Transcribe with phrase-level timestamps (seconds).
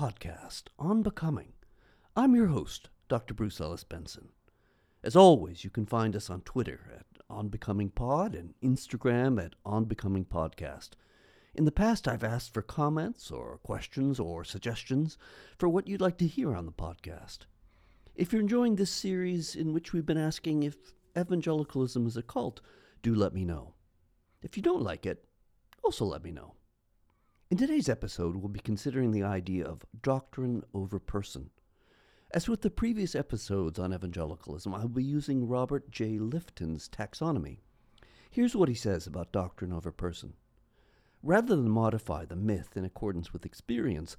[0.00, 1.52] podcast, On Becoming.
[2.16, 3.34] I'm your host, Dr.
[3.34, 4.30] Bruce Ellis Benson.
[5.04, 9.56] As always, you can find us on Twitter at On Becoming Pod and Instagram at
[9.66, 10.92] On Becoming Podcast.
[11.54, 15.18] In the past, I've asked for comments or questions or suggestions
[15.58, 17.40] for what you'd like to hear on the podcast.
[18.14, 22.62] If you're enjoying this series in which we've been asking if evangelicalism is a cult,
[23.02, 23.74] do let me know.
[24.42, 25.26] If you don't like it,
[25.84, 26.54] also let me know.
[27.50, 31.50] In today's episode, we'll be considering the idea of doctrine over person.
[32.32, 36.16] As with the previous episodes on evangelicalism, I'll be using Robert J.
[36.20, 37.58] Lifton's taxonomy.
[38.30, 40.34] Here's what he says about doctrine over person.
[41.24, 44.16] Rather than modify the myth in accordance with experience,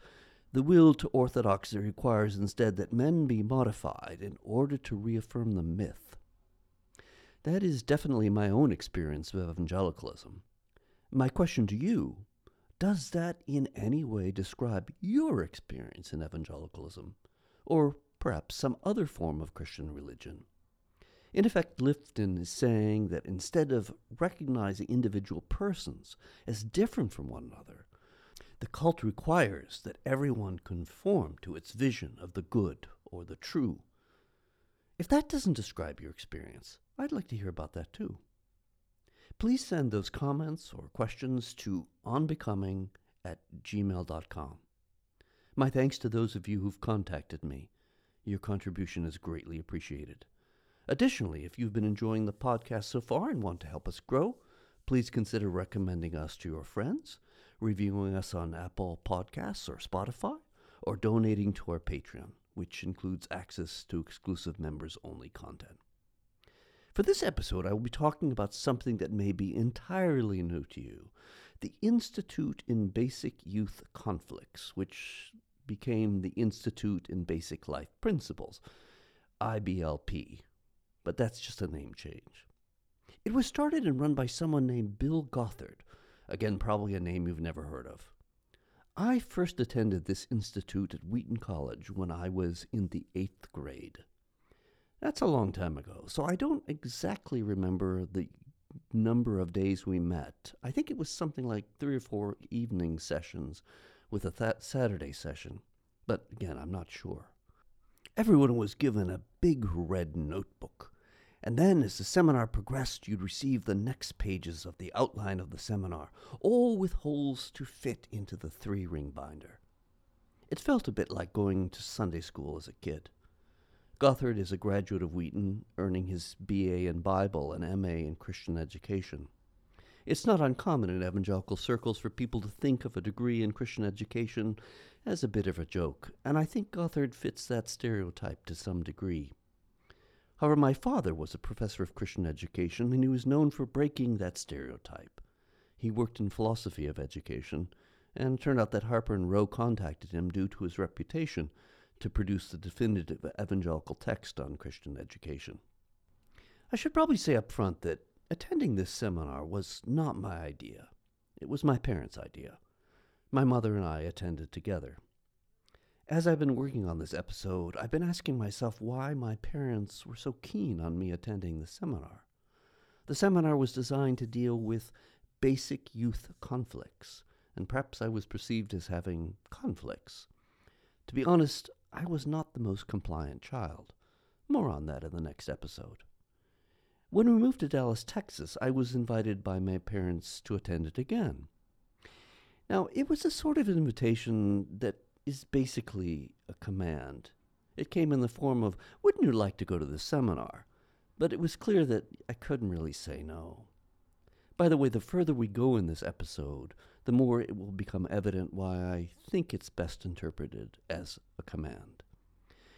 [0.52, 5.63] the will to orthodoxy requires instead that men be modified in order to reaffirm the
[5.63, 6.18] myth.
[7.43, 10.41] That is definitely my own experience of evangelicalism.
[11.13, 12.26] My question to you
[12.82, 17.13] does that in any way describe your experience in evangelicalism?
[17.63, 20.46] Or perhaps some other form of Christian religion?
[21.32, 27.51] In effect, Lifton is saying that instead of recognizing individual persons as different from one
[27.54, 27.85] another,
[28.62, 33.84] the cult requires that everyone conform to its vision of the good or the true.
[34.98, 38.18] If that doesn't describe your experience, I'd like to hear about that too
[39.42, 42.88] please send those comments or questions to onbecoming
[43.26, 44.60] at gmail.com.
[45.56, 47.72] My thanks to those of you who've contacted me.
[48.24, 50.26] Your contribution is greatly appreciated.
[50.88, 54.38] Additionally, if you've been enjoying the podcast so far and want to help us grow,
[54.86, 57.18] please consider recommending us to your friends,
[57.60, 60.38] reviewing us on Apple Podcasts or Spotify,
[60.84, 65.80] or donating to our Patreon, which includes access to exclusive members only content.
[66.94, 70.81] For this episode, I will be talking about something that may be entirely new to
[70.81, 71.09] you
[71.62, 75.31] the Institute in Basic Youth Conflicts, which
[75.68, 78.59] became the Institute in Basic Life Principles,
[79.40, 80.40] IBLP.
[81.03, 82.46] But that's just a name change.
[83.24, 85.84] It was started and run by someone named Bill Gothard,
[86.28, 88.12] again, probably a name you've never heard of.
[88.97, 94.00] I first attended this institute at Wheaton College when I was in the eighth grade.
[95.01, 98.29] That's a long time ago, so I don't exactly remember the
[98.94, 100.53] number of days we met.
[100.63, 103.63] I think it was something like three or four evening sessions
[104.12, 105.62] with a th- Saturday session,
[106.06, 107.31] but again, I'm not sure.
[108.16, 110.94] Everyone was given a big red notebook,
[111.41, 115.50] and then as the seminar progressed, you'd receive the next pages of the outline of
[115.50, 119.59] the seminar, all with holes to fit into the three ring binder.
[120.50, 123.09] It felt a bit like going to Sunday school as a kid.
[124.01, 128.57] Gothard is a graduate of Wheaton, earning his BA in Bible and MA in Christian
[128.57, 129.28] education.
[130.07, 133.84] It's not uncommon in evangelical circles for people to think of a degree in Christian
[133.84, 134.57] education
[135.06, 138.81] as a bit of a joke, and I think Gothard fits that stereotype to some
[138.81, 139.34] degree.
[140.38, 144.18] However, my father was a professor of Christian education, and he was known for breaking
[144.18, 145.22] that stereotype.
[145.78, 147.68] He worked in philosophy of education,
[148.16, 151.51] and it turned out that Harper and Row contacted him due to his reputation
[152.01, 155.59] to produce the definitive evangelical text on Christian education.
[156.72, 160.88] I should probably say up front that attending this seminar was not my idea.
[161.39, 162.59] It was my parents' idea.
[163.31, 164.97] My mother and I attended together.
[166.07, 170.16] As I've been working on this episode, I've been asking myself why my parents were
[170.16, 172.25] so keen on me attending the seminar.
[173.06, 174.91] The seminar was designed to deal with
[175.39, 177.23] basic youth conflicts,
[177.56, 180.28] and perhaps I was perceived as having conflicts.
[181.07, 183.94] To be honest, I was not the most compliant child.
[184.47, 186.03] More on that in the next episode.
[187.09, 190.97] When we moved to Dallas, Texas, I was invited by my parents to attend it
[190.97, 191.47] again.
[192.69, 197.31] Now, it was a sort of invitation that is basically a command.
[197.75, 200.65] It came in the form of, Wouldn't you like to go to the seminar?
[201.18, 203.65] But it was clear that I couldn't really say no.
[204.56, 206.74] By the way, the further we go in this episode,
[207.06, 212.03] the more it will become evident why I think it's best interpreted as a command.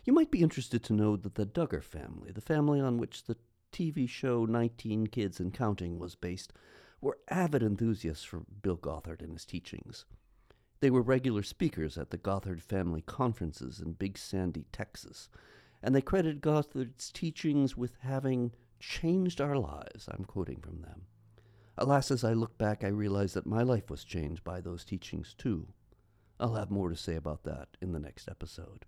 [0.06, 3.38] You might be interested to know that the Duggar family, the family on which the
[3.72, 6.54] TV show 19 Kids and Counting was based,
[7.02, 10.06] were avid enthusiasts for Bill Gothard and his teachings.
[10.80, 15.30] They were regular speakers at the Gothard family conferences in Big Sandy, Texas,
[15.81, 20.10] and they credited Gothard's teachings with having changed our lives.
[20.10, 21.04] I'm quoting from them.
[21.78, 25.34] Alas, as I look back, I realize that my life was changed by those teachings
[25.34, 25.68] too.
[26.40, 28.86] I'll have more to say about that in the next episode.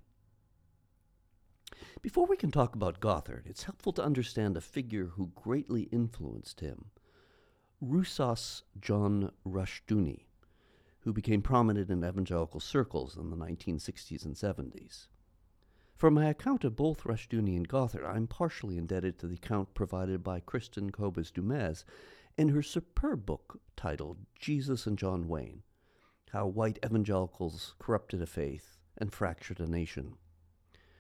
[2.02, 6.60] Before we can talk about Gothard, it's helpful to understand a figure who greatly influenced
[6.60, 6.92] him
[7.84, 10.26] Rousas John Rushdoony,
[11.00, 15.08] who became prominent in evangelical circles in the 1960s and 70s.
[15.96, 20.24] For my account of both Rushdoony and Gothard, I'm partially indebted to the account provided
[20.24, 21.84] by Kristen Kobes Du Mez
[22.38, 25.64] in her superb book titled Jesus and John Wayne
[26.32, 30.16] How White Evangelicals Corrupted a Faith and Fractured a Nation.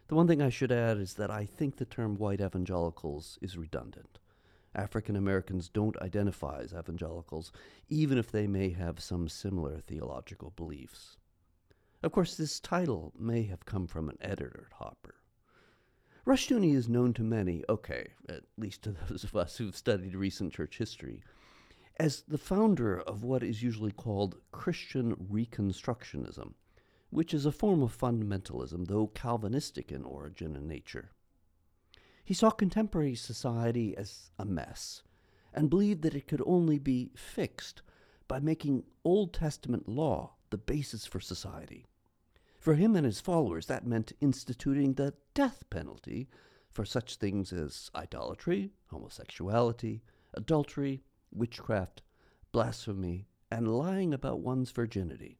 [0.08, 3.58] The one thing I should add is that I think the term white evangelicals is
[3.58, 4.20] redundant.
[4.74, 7.52] African Americans don't identify as evangelicals,
[7.90, 11.18] even if they may have some similar theological beliefs.
[12.04, 15.16] Of course, this title may have come from an editor at Harper.
[16.25, 20.54] Rushdoony is known to many, okay, at least to those of us who've studied recent
[20.54, 21.22] church history,
[21.98, 26.54] as the founder of what is usually called Christian Reconstructionism,
[27.12, 31.12] which is a form of fundamentalism, though Calvinistic in origin and nature.
[32.24, 35.04] He saw contemporary society as a mess
[35.54, 37.83] and believed that it could only be fixed
[38.27, 41.86] by making Old Testament law the basis for society.
[42.66, 46.30] For him and his followers, that meant instituting the death penalty
[46.72, 50.02] for such things as idolatry, homosexuality,
[50.34, 52.02] adultery, witchcraft,
[52.52, 55.38] blasphemy, and lying about one's virginity.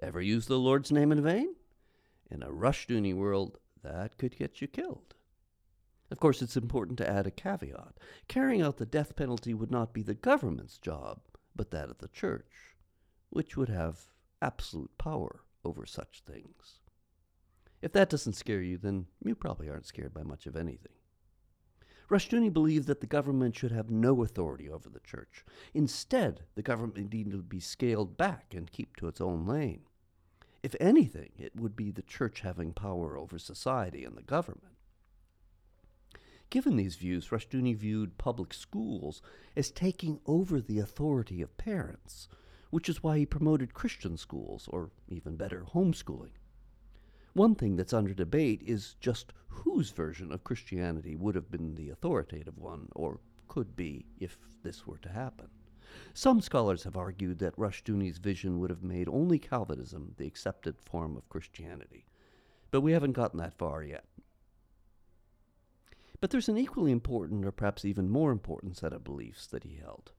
[0.00, 1.54] Ever use the Lord's name in vain?
[2.30, 5.14] In a rush Rushdoony world, that could get you killed.
[6.10, 7.98] Of course, it's important to add a caveat.
[8.28, 11.20] Carrying out the death penalty would not be the government's job,
[11.54, 12.74] but that of the church,
[13.28, 14.06] which would have
[14.40, 16.80] absolute power over such things.
[17.80, 20.92] If that doesn't scare you, then you probably aren't scared by much of anything.
[22.10, 25.44] Rushdoony believed that the government should have no authority over the church.
[25.72, 29.84] Instead, the government needed to be scaled back and keep to its own lane.
[30.62, 34.74] If anything, it would be the church having power over society and the government.
[36.50, 39.22] Given these views, Rushdoony viewed public schools
[39.56, 42.28] as taking over the authority of parents,
[42.72, 46.32] which is why he promoted Christian schools, or even better, homeschooling.
[47.34, 51.90] One thing that's under debate is just whose version of Christianity would have been the
[51.90, 55.48] authoritative one, or could be, if this were to happen.
[56.14, 61.14] Some scholars have argued that Rushdoony's vision would have made only Calvinism the accepted form
[61.14, 62.06] of Christianity,
[62.70, 64.06] but we haven't gotten that far yet.
[66.22, 69.76] But there's an equally important, or perhaps even more important, set of beliefs that he
[69.76, 70.12] held.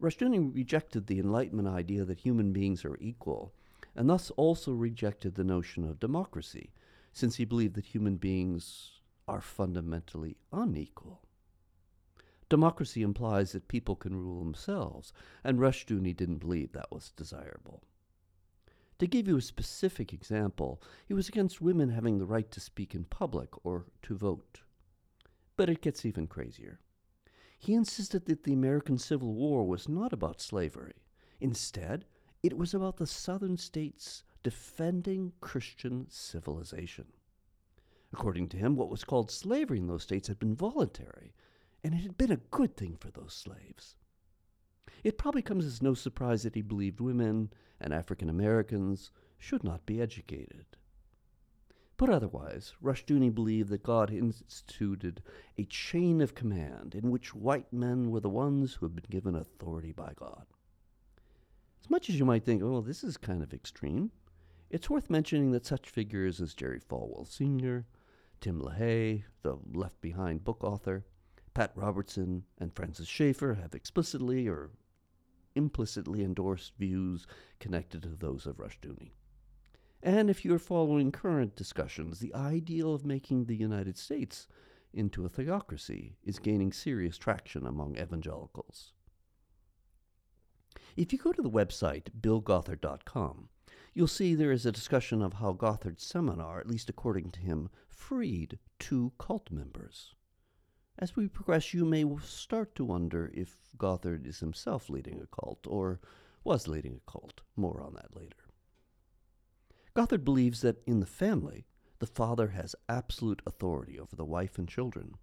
[0.00, 3.52] Rushdoony rejected the Enlightenment idea that human beings are equal,
[3.96, 6.72] and thus also rejected the notion of democracy,
[7.12, 11.22] since he believed that human beings are fundamentally unequal.
[12.48, 15.12] Democracy implies that people can rule themselves,
[15.44, 17.82] and Rushdoony didn't believe that was desirable.
[19.00, 22.94] To give you a specific example, he was against women having the right to speak
[22.94, 24.62] in public or to vote.
[25.56, 26.80] But it gets even crazier.
[27.58, 30.94] He insisted that the American Civil War was not about slavery.
[31.40, 32.04] Instead,
[32.42, 37.06] it was about the southern states defending Christian civilization.
[38.12, 41.34] According to him, what was called slavery in those states had been voluntary,
[41.84, 43.96] and it had been a good thing for those slaves.
[45.04, 49.84] It probably comes as no surprise that he believed women and African Americans should not
[49.84, 50.77] be educated.
[51.98, 55.20] Put otherwise, Rushdoony believed that God instituted
[55.58, 59.34] a chain of command in which white men were the ones who had been given
[59.34, 60.46] authority by God.
[61.82, 64.12] As much as you might think, oh, this is kind of extreme,
[64.70, 67.84] it's worth mentioning that such figures as Jerry Falwell Sr.,
[68.40, 71.04] Tim LaHaye, the Left Behind book author,
[71.52, 74.70] Pat Robertson and Francis Schaeffer have explicitly or
[75.56, 77.26] implicitly endorsed views
[77.58, 79.10] connected to those of Rushdoony.
[80.02, 84.46] And if you are following current discussions, the ideal of making the United States
[84.92, 88.92] into a theocracy is gaining serious traction among evangelicals.
[90.96, 93.48] If you go to the website billgothard.com,
[93.94, 97.68] you'll see there is a discussion of how Gothard's seminar, at least according to him,
[97.88, 100.14] freed two cult members.
[100.98, 105.66] As we progress, you may start to wonder if Gothard is himself leading a cult,
[105.68, 106.00] or
[106.42, 107.42] was leading a cult.
[107.54, 108.47] More on that later.
[109.98, 111.66] Gothard believes that in the family,
[111.98, 115.16] the father has absolute authority over the wife and children.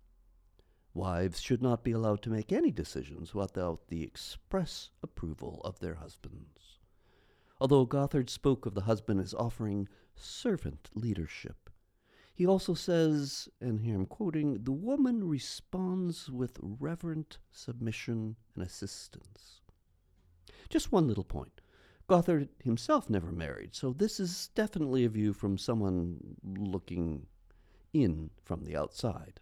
[0.93, 5.95] Wives should not be allowed to make any decisions without the express approval of their
[5.95, 6.79] husbands.
[7.61, 11.69] Although Gothard spoke of the husband as offering servant leadership,
[12.33, 19.61] he also says, and here I'm quoting, the woman responds with reverent submission and assistance.
[20.67, 21.61] Just one little point.
[22.07, 27.25] Gothard himself never married, so this is definitely a view from someone looking
[27.93, 29.39] in from the outside.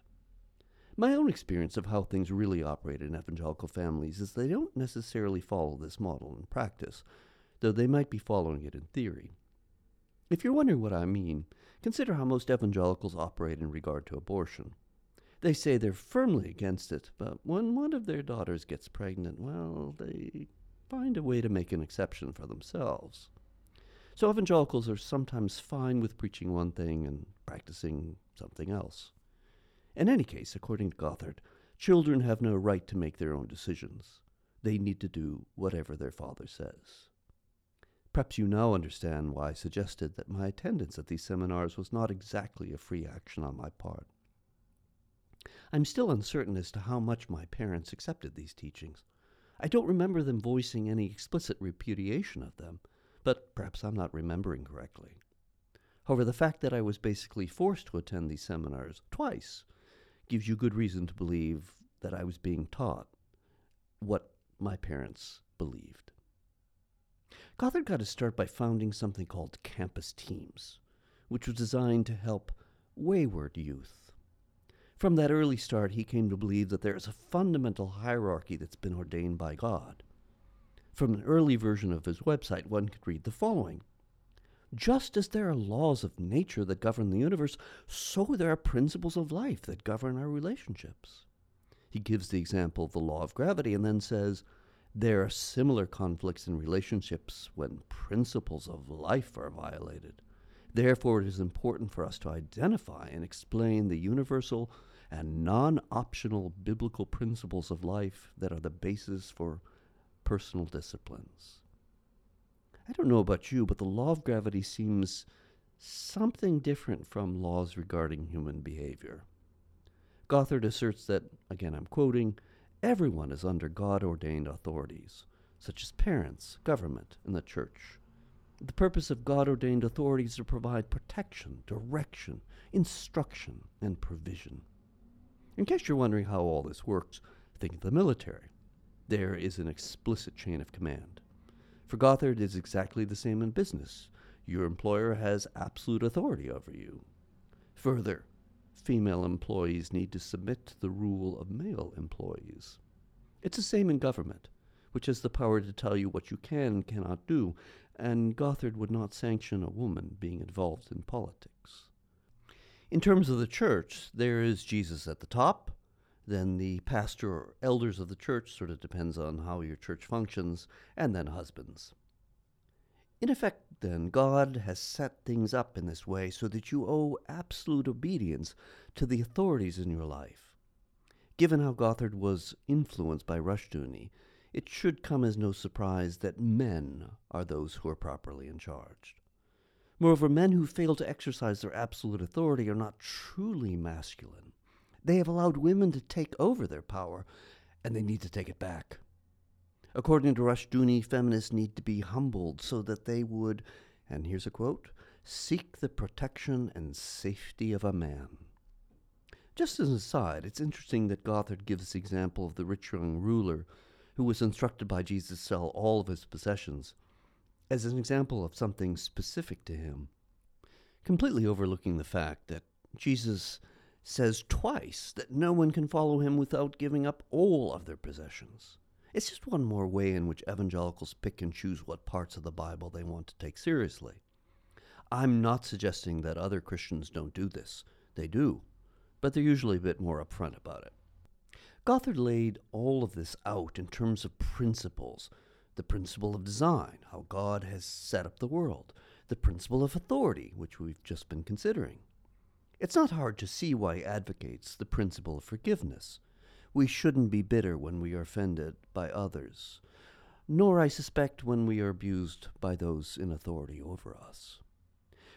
[0.96, 5.40] My own experience of how things really operate in evangelical families is they don't necessarily
[5.40, 7.02] follow this model in practice,
[7.60, 9.32] though they might be following it in theory.
[10.30, 11.44] If you're wondering what I mean,
[11.82, 14.74] consider how most evangelicals operate in regard to abortion.
[15.42, 19.94] They say they're firmly against it, but when one of their daughters gets pregnant, well,
[19.98, 20.48] they
[20.94, 23.28] find a way to make an exception for themselves.
[24.14, 29.10] So evangelicals are sometimes fine with preaching one thing and practicing something else.
[29.96, 31.40] In any case, according to Gothard,
[31.78, 34.20] children have no right to make their own decisions.
[34.62, 37.08] They need to do whatever their father says.
[38.12, 42.12] Perhaps you now understand why I suggested that my attendance at these seminars was not
[42.12, 44.06] exactly a free action on my part.
[45.72, 49.02] I'm still uncertain as to how much my parents accepted these teachings.
[49.60, 52.80] I don't remember them voicing any explicit repudiation of them,
[53.22, 55.20] but perhaps I'm not remembering correctly.
[56.04, 59.64] However, the fact that I was basically forced to attend these seminars twice
[60.28, 63.08] gives you good reason to believe that I was being taught
[64.00, 66.10] what my parents believed.
[67.56, 70.78] Gothard got his start by founding something called Campus Teams,
[71.28, 72.52] which was designed to help
[72.96, 74.03] wayward youth.
[74.96, 78.76] From that early start, he came to believe that there is a fundamental hierarchy that's
[78.76, 80.02] been ordained by God.
[80.92, 83.82] From an early version of his website, one could read the following
[84.72, 87.56] Just as there are laws of nature that govern the universe,
[87.88, 91.26] so there are principles of life that govern our relationships.
[91.90, 94.44] He gives the example of the law of gravity and then says,
[94.94, 100.22] There are similar conflicts in relationships when principles of life are violated.
[100.74, 104.72] Therefore, it is important for us to identify and explain the universal
[105.08, 109.60] and non optional biblical principles of life that are the basis for
[110.24, 111.60] personal disciplines.
[112.88, 115.24] I don't know about you, but the law of gravity seems
[115.78, 119.22] something different from laws regarding human behavior.
[120.26, 122.36] Gothard asserts that, again I'm quoting,
[122.82, 125.24] everyone is under God ordained authorities,
[125.58, 127.98] such as parents, government, and the church.
[128.60, 132.40] The purpose of God ordained authorities is to provide protection, direction,
[132.72, 134.62] instruction, and provision.
[135.56, 137.20] In case you're wondering how all this works,
[137.58, 138.48] think of the military
[139.08, 141.20] there is an explicit chain of command.
[141.86, 144.08] For Gothard, it is exactly the same in business.
[144.46, 147.04] Your employer has absolute authority over you.
[147.74, 148.24] Further,
[148.72, 152.78] female employees need to submit to the rule of male employees.
[153.42, 154.48] It's the same in government,
[154.92, 157.54] which has the power to tell you what you can and cannot do,
[157.96, 161.84] and Gothard would not sanction a woman being involved in politics.
[162.90, 165.70] In terms of the church, there is Jesus at the top,
[166.26, 170.06] then the pastor or elders of the church, sort of depends on how your church
[170.06, 171.94] functions, and then husbands.
[173.20, 177.18] In effect, then, God has set things up in this way so that you owe
[177.28, 178.54] absolute obedience
[178.94, 180.52] to the authorities in your life.
[181.36, 184.10] Given how Gothard was influenced by Rushdoony,
[184.54, 189.16] it should come as no surprise that men are those who are properly in charge.
[189.98, 194.52] Moreover, men who fail to exercise their absolute authority are not truly masculine.
[195.04, 197.26] They have allowed women to take over their power,
[197.82, 198.98] and they need to take it back.
[199.92, 203.62] According to Rushdoony, feminists need to be humbled so that they would,
[204.08, 204.88] and here's a quote,
[205.24, 208.28] seek the protection and safety of a man.
[209.56, 213.20] Just as an aside, it's interesting that Gothard gives the example of the rich young
[213.20, 213.66] ruler
[214.14, 216.94] who was instructed by Jesus to sell all of his possessions
[217.70, 220.08] as an example of something specific to him,
[221.04, 222.62] completely overlooking the fact that
[222.96, 223.60] Jesus
[224.02, 228.76] says twice that no one can follow him without giving up all of their possessions.
[229.14, 232.52] It's just one more way in which evangelicals pick and choose what parts of the
[232.52, 234.14] Bible they want to take seriously.
[235.10, 237.84] I'm not suggesting that other Christians don't do this.
[238.14, 238.62] They do,
[239.20, 240.92] but they're usually a bit more upfront about it.
[241.84, 245.28] Gothard laid all of this out in terms of principles
[245.74, 248.92] the principle of design, how God has set up the world,
[249.28, 251.98] the principle of authority, which we've just been considering,
[252.80, 256.20] it's not hard to see why he advocates the principle of forgiveness.
[256.72, 259.80] We shouldn't be bitter when we are offended by others,
[260.48, 264.60] nor, I suspect, when we are abused by those in authority over us.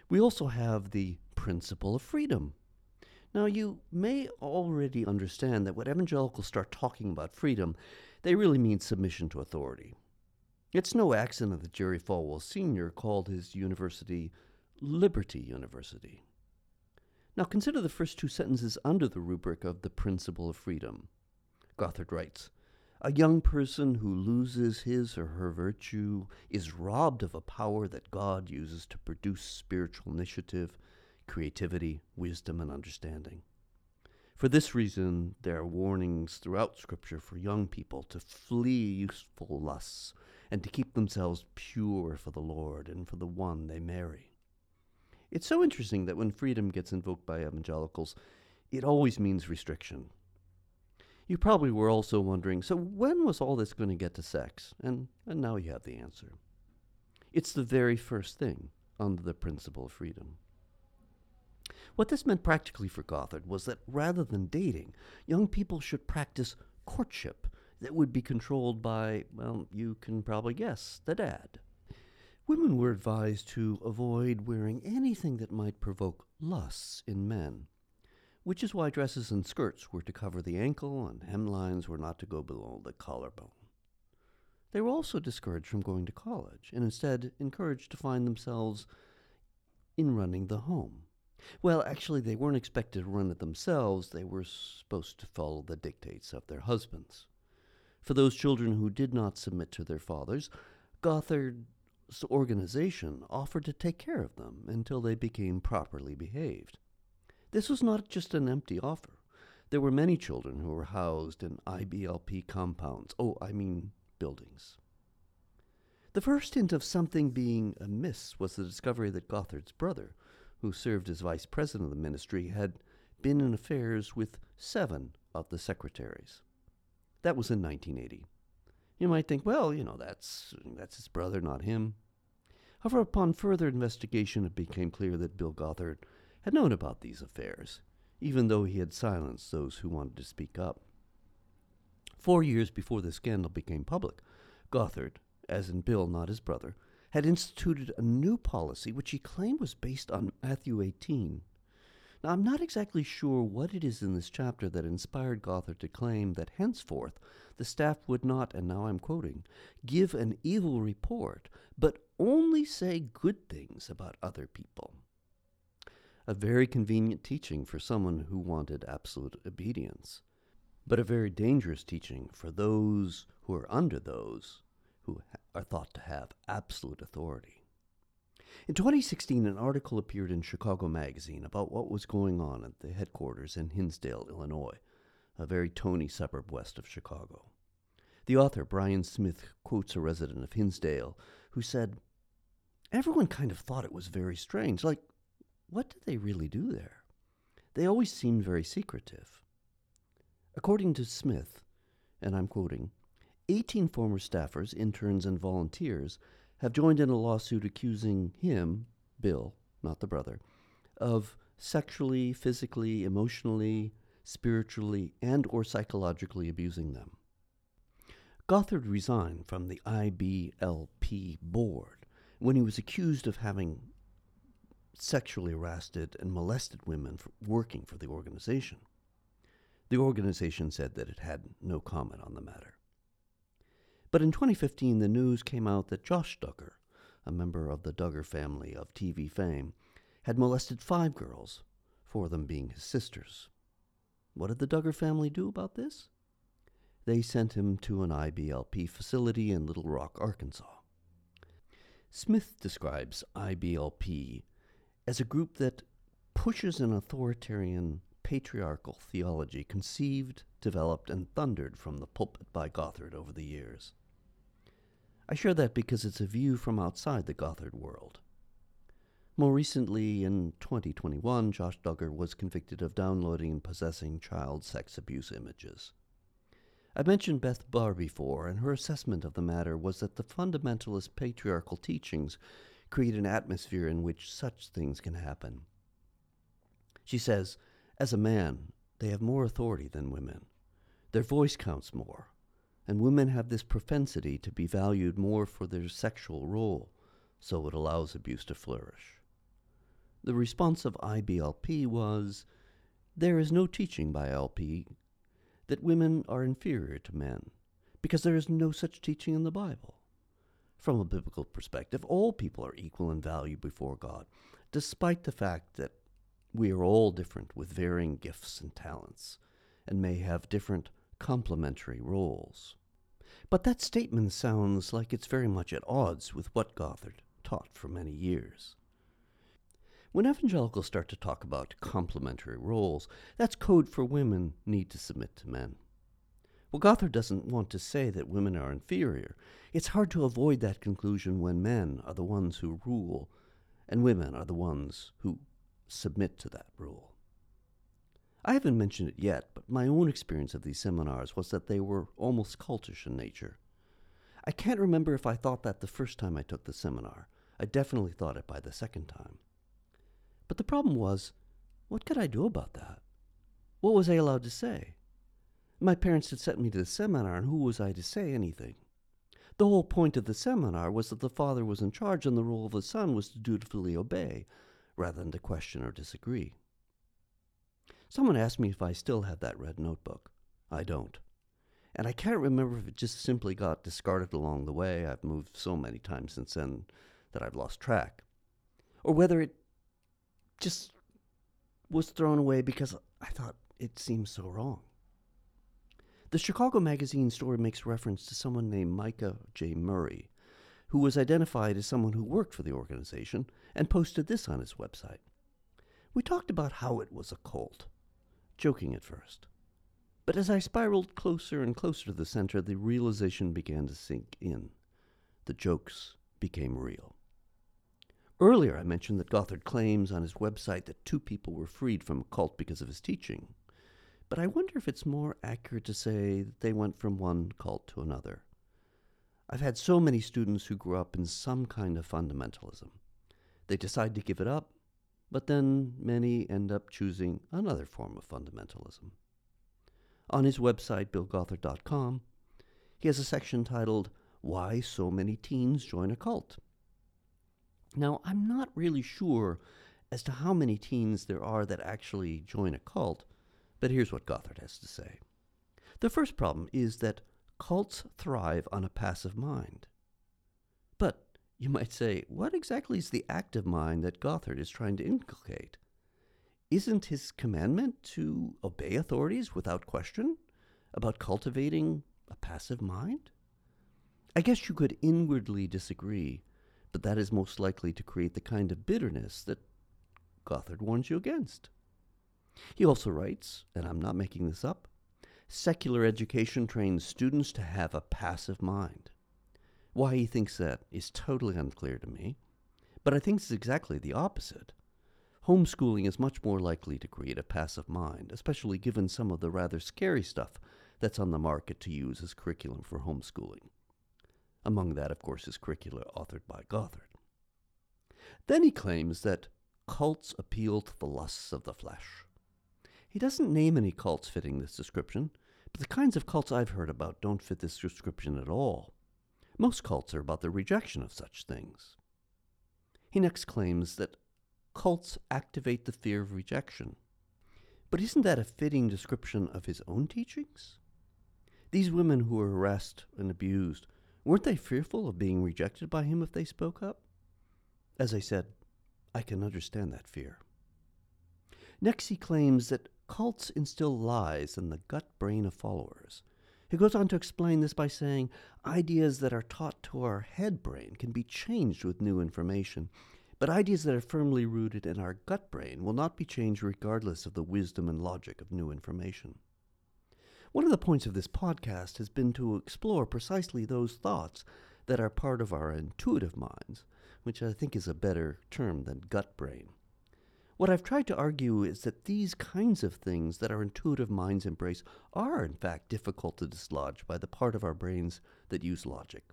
[0.09, 2.53] We also have the principle of freedom.
[3.33, 7.75] Now, you may already understand that when evangelicals start talking about freedom,
[8.23, 9.95] they really mean submission to authority.
[10.73, 12.89] It's no accident that Jerry Falwell Sr.
[12.89, 14.31] called his university
[14.81, 16.23] Liberty University.
[17.37, 21.07] Now consider the first two sentences under the rubric of the principle of freedom.
[21.77, 22.49] Gothard writes
[23.01, 28.11] A young person who loses his or her virtue is robbed of a power that
[28.11, 30.77] God uses to produce spiritual initiative,
[31.27, 33.41] creativity, wisdom, and understanding.
[34.37, 40.13] For this reason, there are warnings throughout Scripture for young people to flee youthful lusts
[40.51, 44.31] and to keep themselves pure for the Lord and for the one they marry.
[45.31, 48.15] It's so interesting that when freedom gets invoked by evangelicals,
[48.71, 50.11] it always means restriction.
[51.27, 54.73] You probably were also wondering so, when was all this going to get to sex?
[54.81, 56.31] And, and now you have the answer.
[57.33, 58.69] It's the very first thing
[58.99, 60.37] under the principle of freedom.
[61.95, 64.93] What this meant practically for Gothard was that rather than dating,
[65.25, 66.55] young people should practice
[66.85, 67.47] courtship
[67.81, 71.59] that would be controlled by, well, you can probably guess, the dad.
[72.47, 77.67] Women were advised to avoid wearing anything that might provoke lusts in men,
[78.43, 82.17] which is why dresses and skirts were to cover the ankle and hemlines were not
[82.19, 83.51] to go below the collarbone.
[84.71, 88.85] They were also discouraged from going to college and instead encouraged to find themselves
[89.97, 91.03] in running the home.
[91.61, 95.75] Well, actually, they weren't expected to run it themselves, they were supposed to follow the
[95.75, 97.27] dictates of their husbands.
[98.01, 100.49] For those children who did not submit to their fathers,
[101.01, 106.77] Gothard's organization offered to take care of them until they became properly behaved.
[107.51, 109.19] This was not just an empty offer.
[109.69, 113.13] There were many children who were housed in IBLP compounds.
[113.19, 114.77] Oh, I mean buildings.
[116.13, 120.15] The first hint of something being amiss was the discovery that Gothard's brother,
[120.61, 122.79] who served as vice president of the ministry, had
[123.21, 126.41] been in affairs with seven of the secretaries.
[127.21, 128.25] That was in 1980.
[128.97, 131.95] You might think, well, you know, that's, that's his brother, not him.
[132.79, 135.99] However, upon further investigation, it became clear that Bill Gothard
[136.41, 137.81] had known about these affairs,
[138.21, 140.81] even though he had silenced those who wanted to speak up.
[142.17, 144.19] Four years before the scandal became public,
[144.71, 146.75] Gothard, as in Bill, not his brother,
[147.11, 151.41] had instituted a new policy which he claimed was based on Matthew 18.
[152.23, 155.87] Now, I'm not exactly sure what it is in this chapter that inspired Gothard to
[155.87, 157.19] claim that henceforth
[157.57, 159.45] the staff would not, and now I'm quoting,
[159.85, 164.93] give an evil report, but only say good things about other people.
[166.25, 170.21] A very convenient teaching for someone who wanted absolute obedience,
[170.85, 174.61] but a very dangerous teaching for those who are under those
[175.07, 175.21] who
[175.55, 177.63] are thought to have absolute authority.
[178.67, 182.91] In 2016, an article appeared in Chicago Magazine about what was going on at the
[182.93, 184.77] headquarters in Hinsdale, Illinois,
[185.39, 187.45] a very tony suburb west of Chicago.
[188.25, 191.17] The author, Brian Smith, quotes a resident of Hinsdale
[191.51, 191.97] who said,
[192.91, 194.83] Everyone kind of thought it was very strange.
[194.83, 194.99] Like,
[195.69, 197.03] what did they really do there?
[197.73, 199.41] They always seemed very secretive.
[200.55, 201.61] According to Smith,
[202.21, 202.91] and I'm quoting,
[203.49, 206.19] 18 former staffers, interns, and volunteers
[206.57, 208.87] have joined in a lawsuit accusing him,
[209.21, 210.39] Bill, not the brother,
[210.97, 217.11] of sexually, physically, emotionally, spiritually, and or psychologically abusing them.
[218.47, 222.05] Gothard resigned from the IBLP board
[222.39, 223.79] when he was accused of having
[224.93, 228.79] sexually harassed and molested women for working for the organization.
[229.89, 232.76] The organization said that it had no comment on the matter.
[234.17, 236.71] But in 2015, the news came out that Josh Duggar,
[237.23, 239.73] a member of the Duggar family of TV fame,
[240.23, 241.61] had molested five girls,
[242.03, 243.47] four of them being his sisters.
[244.33, 246.09] What did the Duggar family do about this?
[247.05, 250.65] They sent him to an IBLP facility in Little Rock, Arkansas.
[252.09, 254.41] Smith describes IBLP
[255.05, 255.83] as a group that
[256.33, 263.31] pushes an authoritarian patriarchal theology conceived, developed, and thundered from the pulpit by Gothard over
[263.31, 263.93] the years.
[265.29, 268.19] I share that because it's a view from outside the Gothard world.
[269.35, 275.31] More recently, in 2021, Josh Duggar was convicted of downloading and possessing child sex abuse
[275.31, 275.91] images.
[276.95, 281.09] I mentioned Beth Barr before, and her assessment of the matter was that the fundamentalist
[281.15, 282.37] patriarchal teachings
[282.89, 285.61] create an atmosphere in which such things can happen.
[287.03, 287.57] She says,
[287.99, 290.45] as a man, they have more authority than women.
[291.11, 292.27] Their voice counts more
[292.87, 296.89] and women have this propensity to be valued more for their sexual role,
[297.39, 299.19] so it allows abuse to flourish.
[300.23, 302.45] The response of IBLP was
[303.15, 304.87] there is no teaching IBLP
[305.67, 307.51] that women are inferior to men,
[308.01, 309.95] because there is no such teaching in the Bible.
[310.77, 314.25] From a biblical perspective, all people are equal in value before God,
[314.71, 315.91] despite the fact that
[316.53, 319.39] we are all different with varying gifts and talents,
[319.87, 322.75] and may have different complementary roles.
[323.49, 327.87] But that statement sounds like it's very much at odds with what Gothard taught for
[327.87, 328.75] many years.
[330.11, 335.35] When evangelicals start to talk about complementary roles, that's code for women need to submit
[335.37, 335.75] to men.
[336.71, 339.35] Well, Gothard doesn't want to say that women are inferior.
[339.73, 343.29] It's hard to avoid that conclusion when men are the ones who rule
[343.87, 345.39] and women are the ones who
[345.87, 347.13] submit to that rule.
[348.47, 351.81] I haven't mentioned it yet, but my own experience of these seminars was that they
[351.81, 353.57] were almost cultish in nature.
[354.45, 357.27] I can't remember if I thought that the first time I took the seminar.
[357.59, 359.39] I definitely thought it by the second time.
[360.47, 361.33] But the problem was,
[361.89, 362.99] what could I do about that?
[363.81, 364.95] What was I allowed to say?
[365.81, 368.75] My parents had sent me to the seminar, and who was I to say anything?
[369.57, 372.45] The whole point of the seminar was that the father was in charge, and the
[372.45, 374.45] role of the son was to dutifully obey,
[374.95, 376.53] rather than to question or disagree.
[378.09, 380.31] Someone asked me if I still had that red notebook.
[380.71, 381.17] I don't.
[381.95, 385.05] And I can't remember if it just simply got discarded along the way.
[385.05, 386.85] I've moved so many times since then
[387.31, 388.23] that I've lost track.
[389.03, 389.55] Or whether it
[390.59, 390.93] just
[391.89, 394.81] was thrown away because I thought it seemed so wrong.
[396.29, 399.73] The Chicago Magazine story makes reference to someone named Micah J.
[399.73, 400.29] Murray,
[400.87, 404.73] who was identified as someone who worked for the organization and posted this on his
[404.73, 405.19] website.
[406.13, 407.85] We talked about how it was a cult,
[408.57, 409.47] joking at first.
[410.25, 414.35] But as I spiraled closer and closer to the center, the realization began to sink
[414.41, 414.71] in.
[415.45, 417.15] The jokes became real.
[418.39, 422.19] Earlier, I mentioned that Gothard claims on his website that two people were freed from
[422.19, 423.47] a cult because of his teaching.
[424.29, 427.87] But I wonder if it's more accurate to say that they went from one cult
[427.87, 428.43] to another.
[429.49, 432.89] I've had so many students who grew up in some kind of fundamentalism.
[433.67, 434.71] They decide to give it up,
[435.31, 439.11] but then many end up choosing another form of fundamentalism.
[440.29, 442.21] On his website, billgothard.com,
[442.99, 444.09] he has a section titled
[444.41, 446.57] Why So Many Teens Join a Cult.
[447.95, 449.59] Now, I'm not really sure
[450.11, 453.25] as to how many teens there are that actually join a cult,
[453.79, 455.19] but here's what Gothard has to say.
[455.99, 457.21] The first problem is that
[457.59, 459.87] cults thrive on a passive mind.
[461.59, 465.77] You might say, what exactly is the active mind that Gothard is trying to inculcate?
[466.69, 470.37] Isn't his commandment to obey authorities without question
[470.93, 473.31] about cultivating a passive mind?
[474.35, 476.43] I guess you could inwardly disagree,
[476.91, 479.59] but that is most likely to create the kind of bitterness that
[480.45, 481.69] Gothard warns you against.
[482.75, 484.87] He also writes, and I'm not making this up,
[485.47, 489.09] secular education trains students to have a passive mind.
[489.97, 492.37] Why he thinks that is totally unclear to me,
[493.03, 494.73] but I think it's exactly the opposite.
[495.47, 499.49] Homeschooling is much more likely to create a passive mind, especially given some of the
[499.49, 500.59] rather scary stuff
[500.99, 503.71] that's on the market to use as curriculum for homeschooling.
[504.63, 507.17] Among that, of course, is curricula authored by Gothard.
[508.45, 509.47] Then he claims that
[509.87, 512.23] cults appeal to the lusts of the flesh.
[513.09, 515.31] He doesn't name any cults fitting this description,
[515.71, 518.93] but the kinds of cults I've heard about don't fit this description at all.
[519.57, 521.97] Most cults are about the rejection of such things.
[523.09, 524.17] He next claims that
[524.75, 526.95] cults activate the fear of rejection.
[527.89, 530.77] But isn't that a fitting description of his own teachings?
[531.71, 533.87] These women who were harassed and abused,
[534.23, 537.01] weren't they fearful of being rejected by him if they spoke up?
[537.99, 538.45] As I said,
[539.15, 540.37] I can understand that fear.
[541.81, 546.21] Next, he claims that cults instill lies in the gut brain of followers.
[546.69, 548.29] He goes on to explain this by saying
[548.65, 552.89] ideas that are taught to our head brain can be changed with new information,
[553.39, 557.25] but ideas that are firmly rooted in our gut brain will not be changed regardless
[557.25, 559.35] of the wisdom and logic of new information.
[560.51, 564.43] One of the points of this podcast has been to explore precisely those thoughts
[564.87, 566.83] that are part of our intuitive minds,
[567.23, 569.69] which I think is a better term than gut brain.
[570.57, 574.45] What I've tried to argue is that these kinds of things that our intuitive minds
[574.45, 578.85] embrace are, in fact, difficult to dislodge by the part of our brains that use
[578.85, 579.23] logic.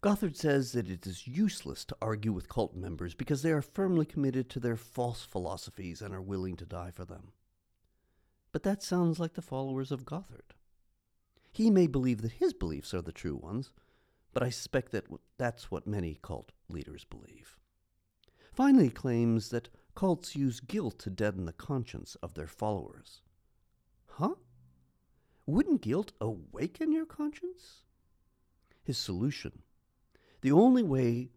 [0.00, 4.06] Gothard says that it is useless to argue with cult members because they are firmly
[4.06, 7.32] committed to their false philosophies and are willing to die for them.
[8.52, 10.54] But that sounds like the followers of Gothard.
[11.52, 13.72] He may believe that his beliefs are the true ones,
[14.32, 15.06] but I suspect that
[15.38, 17.58] that's what many cult leaders believe.
[18.52, 23.22] Finally, he claims that Cults use guilt to deaden the conscience of their followers.
[24.06, 24.34] Huh?
[25.46, 27.82] Wouldn't guilt awaken your conscience?
[28.82, 29.62] His solution
[30.44, 31.30] the only way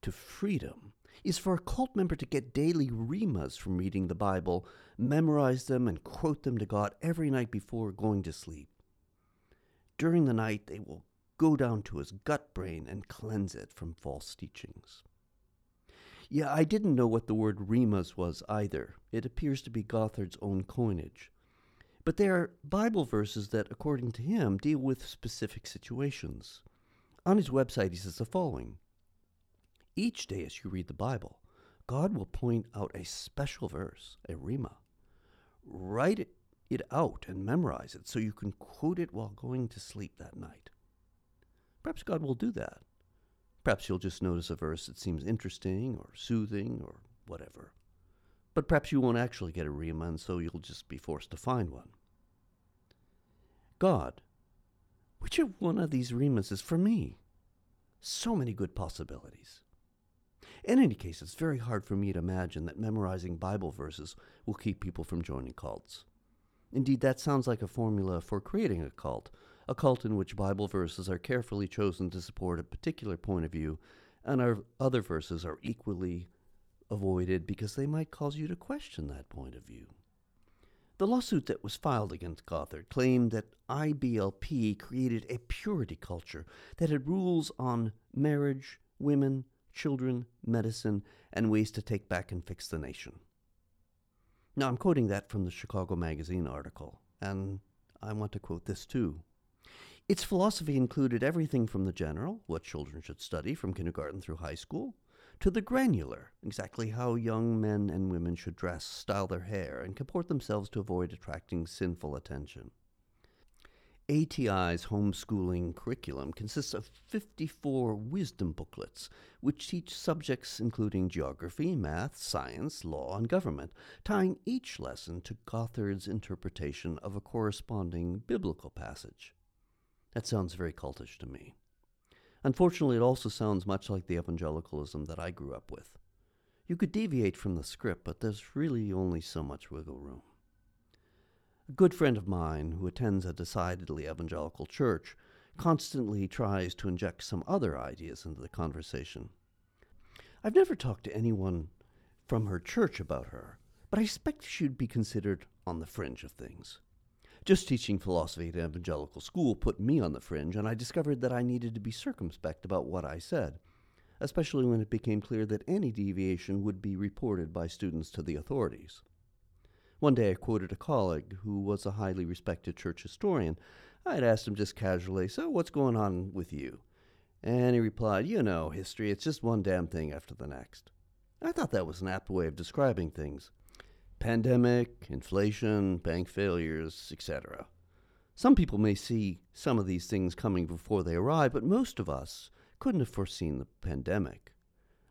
[0.00, 0.92] to freedom
[1.24, 4.64] is for a cult member to get daily rhemas from reading the Bible,
[4.96, 8.68] memorize them, and quote them to God every night before going to sleep.
[9.98, 11.04] During the night, they will
[11.36, 15.02] go down to his gut brain and cleanse it from false teachings.
[16.34, 18.96] Yeah, I didn't know what the word rhemas was either.
[19.12, 21.30] It appears to be Gothard's own coinage.
[22.04, 26.60] But they are Bible verses that, according to him, deal with specific situations.
[27.24, 28.78] On his website, he says the following
[29.94, 31.38] Each day as you read the Bible,
[31.86, 34.74] God will point out a special verse, a rhema.
[35.64, 36.30] Write it,
[36.68, 40.36] it out and memorize it so you can quote it while going to sleep that
[40.36, 40.70] night.
[41.84, 42.78] Perhaps God will do that.
[43.64, 46.96] Perhaps you'll just notice a verse that seems interesting or soothing or
[47.26, 47.72] whatever.
[48.52, 51.36] But perhaps you won't actually get a rhema, and so you'll just be forced to
[51.36, 51.88] find one.
[53.78, 54.20] God,
[55.18, 57.18] which of one of these rhemas is for me?
[58.00, 59.62] So many good possibilities.
[60.62, 64.14] In any case, it's very hard for me to imagine that memorizing Bible verses
[64.46, 66.04] will keep people from joining cults.
[66.72, 69.30] Indeed, that sounds like a formula for creating a cult,
[69.68, 73.52] a cult in which Bible verses are carefully chosen to support a particular point of
[73.52, 73.78] view,
[74.24, 76.28] and our other verses are equally
[76.90, 79.86] avoided because they might cause you to question that point of view.
[80.98, 86.46] The lawsuit that was filed against Gothard claimed that IBLP created a purity culture
[86.76, 92.68] that had rules on marriage, women, children, medicine, and ways to take back and fix
[92.68, 93.18] the nation.
[94.54, 97.58] Now, I'm quoting that from the Chicago Magazine article, and
[98.00, 99.20] I want to quote this too.
[100.06, 104.54] Its philosophy included everything from the general, what children should study from kindergarten through high
[104.54, 104.94] school,
[105.40, 109.96] to the granular, exactly how young men and women should dress, style their hair, and
[109.96, 112.70] comport themselves to avoid attracting sinful attention.
[114.10, 119.08] ATI's homeschooling curriculum consists of 54 wisdom booklets,
[119.40, 123.72] which teach subjects including geography, math, science, law, and government,
[124.04, 129.34] tying each lesson to Gothard's interpretation of a corresponding biblical passage.
[130.14, 131.54] That sounds very cultish to me.
[132.44, 135.98] Unfortunately, it also sounds much like the evangelicalism that I grew up with.
[136.66, 140.22] You could deviate from the script, but there's really only so much wiggle room.
[141.68, 145.16] A good friend of mine who attends a decidedly evangelical church
[145.56, 149.30] constantly tries to inject some other ideas into the conversation.
[150.42, 151.68] I've never talked to anyone
[152.26, 153.58] from her church about her,
[153.90, 156.78] but I suspect she'd be considered on the fringe of things.
[157.44, 161.20] Just teaching philosophy at an evangelical school put me on the fringe, and I discovered
[161.20, 163.58] that I needed to be circumspect about what I said,
[164.18, 168.36] especially when it became clear that any deviation would be reported by students to the
[168.36, 169.02] authorities.
[169.98, 173.58] One day I quoted a colleague who was a highly respected church historian.
[174.06, 176.78] I had asked him just casually, So what's going on with you?
[177.42, 180.90] And he replied, You know, history, it's just one damn thing after the next.
[181.42, 183.50] I thought that was an apt way of describing things
[184.24, 187.66] pandemic, inflation, bank failures, etc.
[188.34, 192.08] Some people may see some of these things coming before they arrive, but most of
[192.08, 194.54] us couldn't have foreseen the pandemic.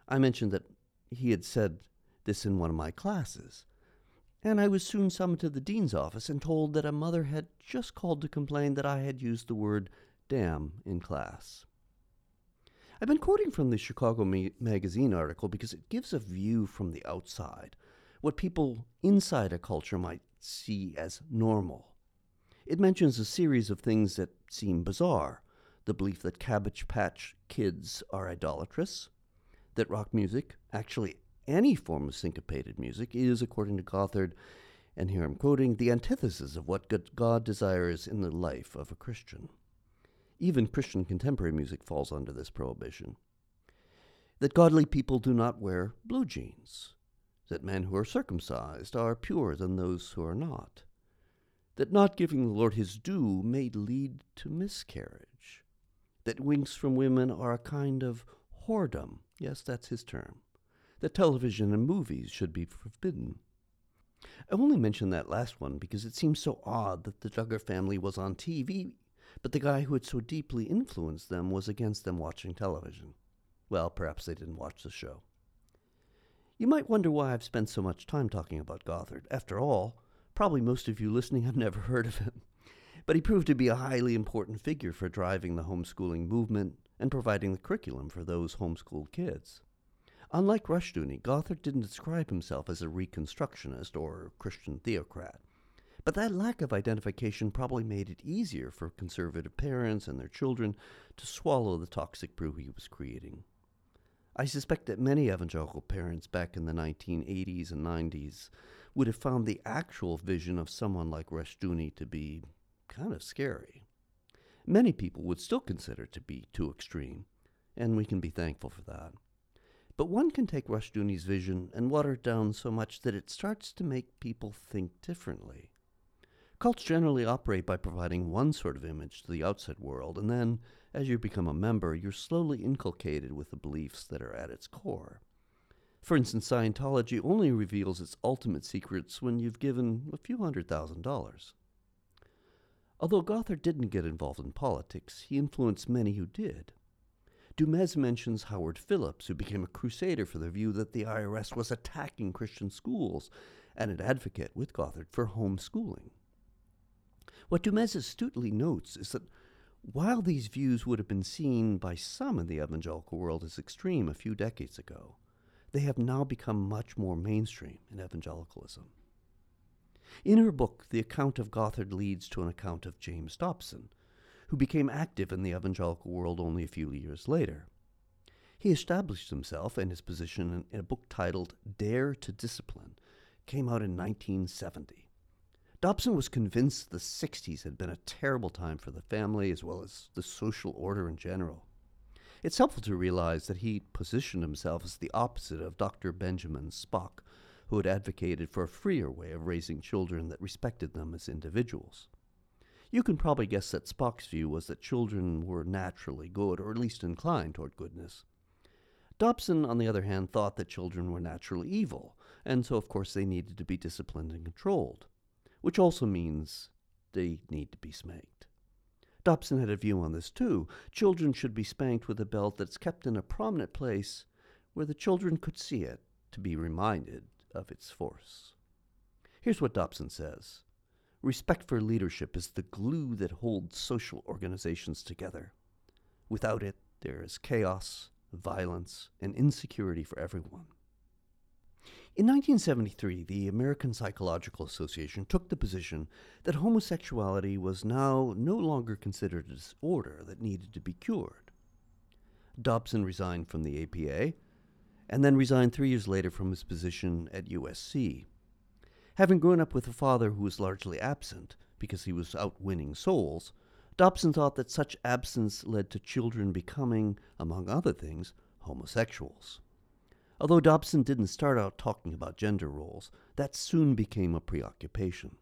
[0.09, 0.65] I mentioned that
[1.11, 1.77] he had said
[2.23, 3.65] this in one of my classes
[4.43, 7.47] and I was soon summoned to the dean's office and told that a mother had
[7.59, 9.89] just called to complain that I had used the word
[10.27, 11.65] damn in class.
[12.99, 16.91] I've been quoting from the Chicago Ma- Magazine article because it gives a view from
[16.91, 17.75] the outside,
[18.23, 21.89] what people inside a culture might see as normal.
[22.65, 25.41] It mentions a series of things that seem bizarre
[25.83, 29.09] the belief that Cabbage Patch kids are idolatrous,
[29.75, 31.17] that rock music actually
[31.49, 34.35] any form of syncopated music is, according to Gothard,
[34.95, 38.95] and here I'm quoting, the antithesis of what God desires in the life of a
[38.95, 39.49] Christian.
[40.39, 43.17] Even Christian contemporary music falls under this prohibition.
[44.39, 46.93] That godly people do not wear blue jeans.
[47.53, 50.85] That men who are circumcised are purer than those who are not.
[51.75, 55.63] That not giving the Lord his due may lead to miscarriage.
[56.23, 58.25] That winks from women are a kind of
[58.65, 59.19] whoredom.
[59.37, 60.41] Yes, that's his term
[61.01, 63.37] that television and movies should be forbidden.
[64.51, 67.99] I only mention that last one because it seems so odd that the Duggar family
[67.99, 68.93] was on TV,
[69.43, 73.13] but the guy who had so deeply influenced them was against them watching television.
[73.69, 75.21] Well, perhaps they didn't watch the show.
[76.59, 79.25] You might wonder why I've spent so much time talking about Gothard.
[79.31, 79.97] After all,
[80.35, 82.43] probably most of you listening have never heard of him.
[83.07, 87.09] But he proved to be a highly important figure for driving the homeschooling movement and
[87.09, 89.61] providing the curriculum for those homeschooled kids.
[90.31, 95.39] Unlike Rushdoony, Gothard didn't describe himself as a Reconstructionist or Christian theocrat.
[96.05, 100.75] But that lack of identification probably made it easier for conservative parents and their children
[101.17, 103.43] to swallow the toxic brew he was creating.
[104.35, 108.49] I suspect that many evangelical parents back in the 1980s and 90s
[108.95, 112.43] would have found the actual vision of someone like Rushdoony to be
[112.87, 113.83] kind of scary.
[114.65, 117.25] Many people would still consider it to be too extreme,
[117.77, 119.13] and we can be thankful for that.
[119.97, 123.71] But one can take Rushdoony's vision and water it down so much that it starts
[123.73, 125.69] to make people think differently.
[126.59, 130.59] Cults generally operate by providing one sort of image to the outside world, and then,
[130.93, 134.67] as you become a member, you're slowly inculcated with the beliefs that are at its
[134.67, 135.21] core.
[136.01, 141.01] For instance, Scientology only reveals its ultimate secrets when you've given a few hundred thousand
[141.01, 141.53] dollars.
[142.99, 146.73] Although Gothard didn't get involved in politics, he influenced many who did.
[147.55, 151.55] Du Mez mentions Howard Phillips, who became a crusader for the view that the IRS
[151.55, 153.29] was attacking Christian schools
[153.75, 156.11] and an advocate with Gothard for homeschooling.
[157.49, 159.23] What Du Mez astutely notes is that
[159.91, 164.07] while these views would have been seen by some in the evangelical world as extreme
[164.07, 165.17] a few decades ago,
[165.73, 168.85] they have now become much more mainstream in evangelicalism.
[170.23, 173.89] In her book, the account of Gothard leads to an account of James Dobson,
[174.47, 177.65] who became active in the evangelical world only a few years later.
[178.57, 182.95] He established himself and his position in a book titled Dare to Discipline,
[183.45, 185.07] came out in 1970.
[185.83, 189.83] Dobson was convinced the 60s had been a terrible time for the family as well
[189.83, 191.65] as the social order in general.
[192.41, 196.13] It's helpful to realize that he positioned himself as the opposite of Dr.
[196.13, 197.19] Benjamin Spock,
[197.67, 202.07] who had advocated for a freer way of raising children that respected them as individuals.
[202.89, 206.77] You can probably guess that Spock's view was that children were naturally good, or at
[206.77, 208.23] least inclined toward goodness.
[209.19, 212.15] Dobson, on the other hand, thought that children were naturally evil,
[212.45, 215.07] and so, of course, they needed to be disciplined and controlled,
[215.63, 216.67] which also means
[217.13, 218.47] they need to be spanked.
[219.23, 220.67] Dobson had a view on this too.
[220.91, 224.25] Children should be spanked with a belt that's kept in a prominent place
[224.73, 226.01] where the children could see it
[226.33, 227.23] to be reminded
[227.55, 228.55] of its force.
[229.39, 230.63] Here's what Dobson says
[231.21, 235.53] Respect for leadership is the glue that holds social organizations together.
[236.27, 240.65] Without it, there is chaos, violence, and insecurity for everyone.
[242.15, 246.07] In 1973, the American Psychological Association took the position
[246.43, 251.49] that homosexuality was now no longer considered a disorder that needed to be cured.
[252.61, 254.33] Dobson resigned from the APA
[255.09, 258.25] and then resigned three years later from his position at USC.
[259.15, 262.93] Having grown up with a father who was largely absent because he was out winning
[262.93, 263.53] souls,
[263.97, 269.61] Dobson thought that such absence led to children becoming, among other things, homosexuals.
[270.43, 275.37] Although Dobson didn't start out talking about gender roles, that soon became a preoccupation.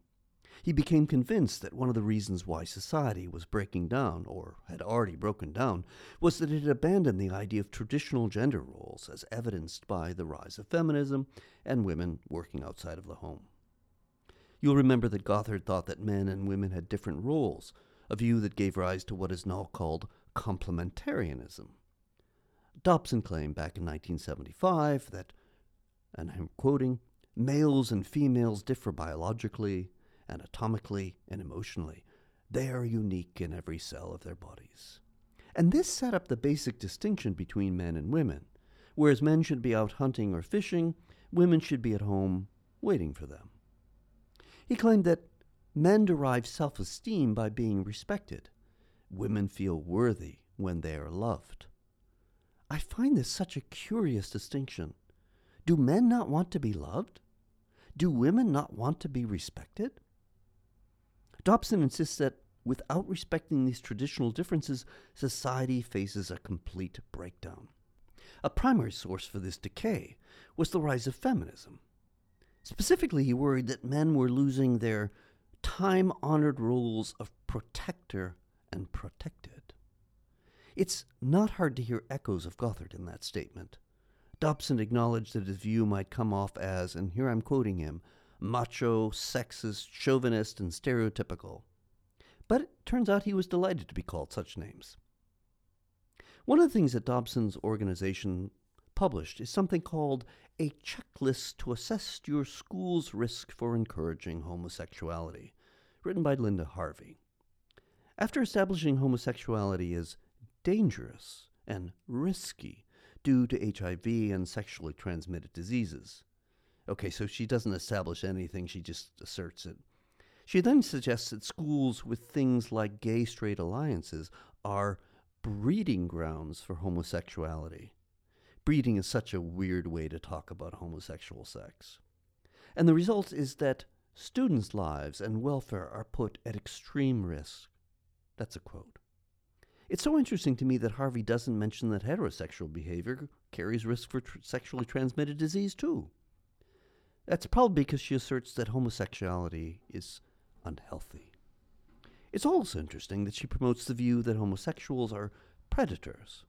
[0.61, 4.79] He became convinced that one of the reasons why society was breaking down, or had
[4.79, 5.85] already broken down,
[6.19, 10.27] was that it had abandoned the idea of traditional gender roles as evidenced by the
[10.27, 11.25] rise of feminism
[11.65, 13.47] and women working outside of the home.
[14.59, 17.73] You'll remember that Gothard thought that men and women had different roles,
[18.07, 21.69] a view that gave rise to what is now called complementarianism.
[22.83, 25.33] Dobson claimed back in 1975 that,
[26.15, 26.99] and I'm quoting,
[27.35, 29.91] males and females differ biologically,
[30.29, 32.03] anatomically, and emotionally.
[32.49, 34.99] They are unique in every cell of their bodies.
[35.55, 38.45] And this set up the basic distinction between men and women.
[38.95, 40.95] Whereas men should be out hunting or fishing,
[41.31, 42.47] women should be at home
[42.81, 43.49] waiting for them.
[44.67, 45.27] He claimed that
[45.75, 48.49] men derive self esteem by being respected.
[49.09, 51.67] Women feel worthy when they are loved.
[52.71, 54.93] I find this such a curious distinction.
[55.65, 57.19] Do men not want to be loved?
[57.97, 59.91] Do women not want to be respected?
[61.43, 67.67] Dobson insists that without respecting these traditional differences, society faces a complete breakdown.
[68.41, 70.15] A primary source for this decay
[70.55, 71.79] was the rise of feminism.
[72.63, 75.11] Specifically, he worried that men were losing their
[75.61, 78.37] time honored roles of protector
[78.71, 79.50] and protected.
[80.75, 83.77] It's not hard to hear echoes of Gothard in that statement.
[84.39, 88.01] Dobson acknowledged that his view might come off as, and here I'm quoting him,
[88.39, 91.61] macho, sexist, chauvinist, and stereotypical.
[92.47, 94.97] But it turns out he was delighted to be called such names.
[96.45, 98.49] One of the things that Dobson's organization
[98.95, 100.25] published is something called
[100.59, 105.53] a checklist to assess your school's risk for encouraging homosexuality,
[106.03, 107.19] written by Linda Harvey.
[108.17, 110.17] After establishing homosexuality as
[110.63, 112.85] dangerous and risky
[113.23, 116.23] due to HIV and sexually transmitted diseases,
[116.89, 119.77] Okay, so she doesn't establish anything, she just asserts it.
[120.45, 124.31] She then suggests that schools with things like gay straight alliances
[124.65, 124.99] are
[125.41, 127.93] breeding grounds for homosexuality.
[128.65, 131.99] Breeding is such a weird way to talk about homosexual sex.
[132.75, 137.69] And the result is that students' lives and welfare are put at extreme risk.
[138.37, 138.99] That's a quote.
[139.91, 144.21] It's so interesting to me that Harvey doesn't mention that heterosexual behavior carries risk for
[144.21, 146.09] tr- sexually transmitted disease, too.
[147.25, 150.21] That's probably because she asserts that homosexuality is
[150.63, 151.33] unhealthy.
[152.31, 155.33] It's also interesting that she promotes the view that homosexuals are
[155.69, 156.45] predators.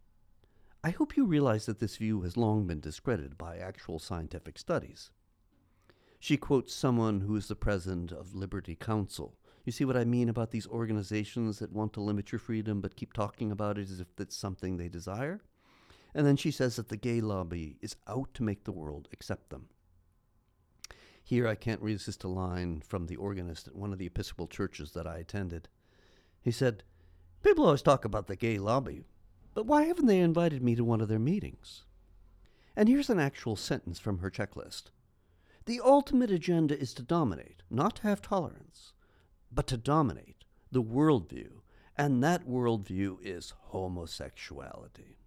[0.85, 5.11] I hope you realize that this view has long been discredited by actual scientific studies.
[6.21, 9.35] She quotes someone who is the president of Liberty Counsel.
[9.65, 12.97] You see what I mean about these organizations that want to limit your freedom but
[12.97, 15.41] keep talking about it as if it's something they desire?
[16.15, 19.51] And then she says that the gay lobby is out to make the world accept
[19.51, 19.69] them.
[21.25, 24.93] Here I can't resist a line from the organist at one of the Episcopal churches
[24.93, 25.69] that I attended.
[26.41, 26.83] He said,
[27.43, 29.05] People always talk about the gay lobby,
[29.55, 31.85] but why haven't they invited me to one of their meetings?
[32.77, 34.91] And here's an actual sentence from her checklist
[35.65, 38.92] the ultimate agenda is to dominate, not to have tolerance,
[39.55, 41.61] but to dominate the worldview,
[41.97, 45.19] and that worldview is homosexuality.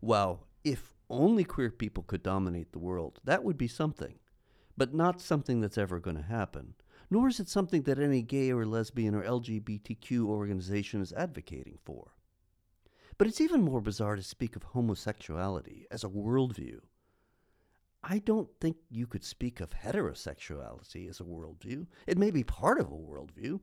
[0.00, 4.18] Well, if only queer people could dominate the world, that would be something,
[4.76, 6.74] but not something that's ever going to happen.
[7.10, 12.12] Nor is it something that any gay or lesbian or LGBTQ organization is advocating for.
[13.16, 16.80] But it's even more bizarre to speak of homosexuality as a worldview
[18.06, 21.86] I don't think you could speak of heterosexuality as a worldview.
[22.06, 23.60] It may be part of a worldview,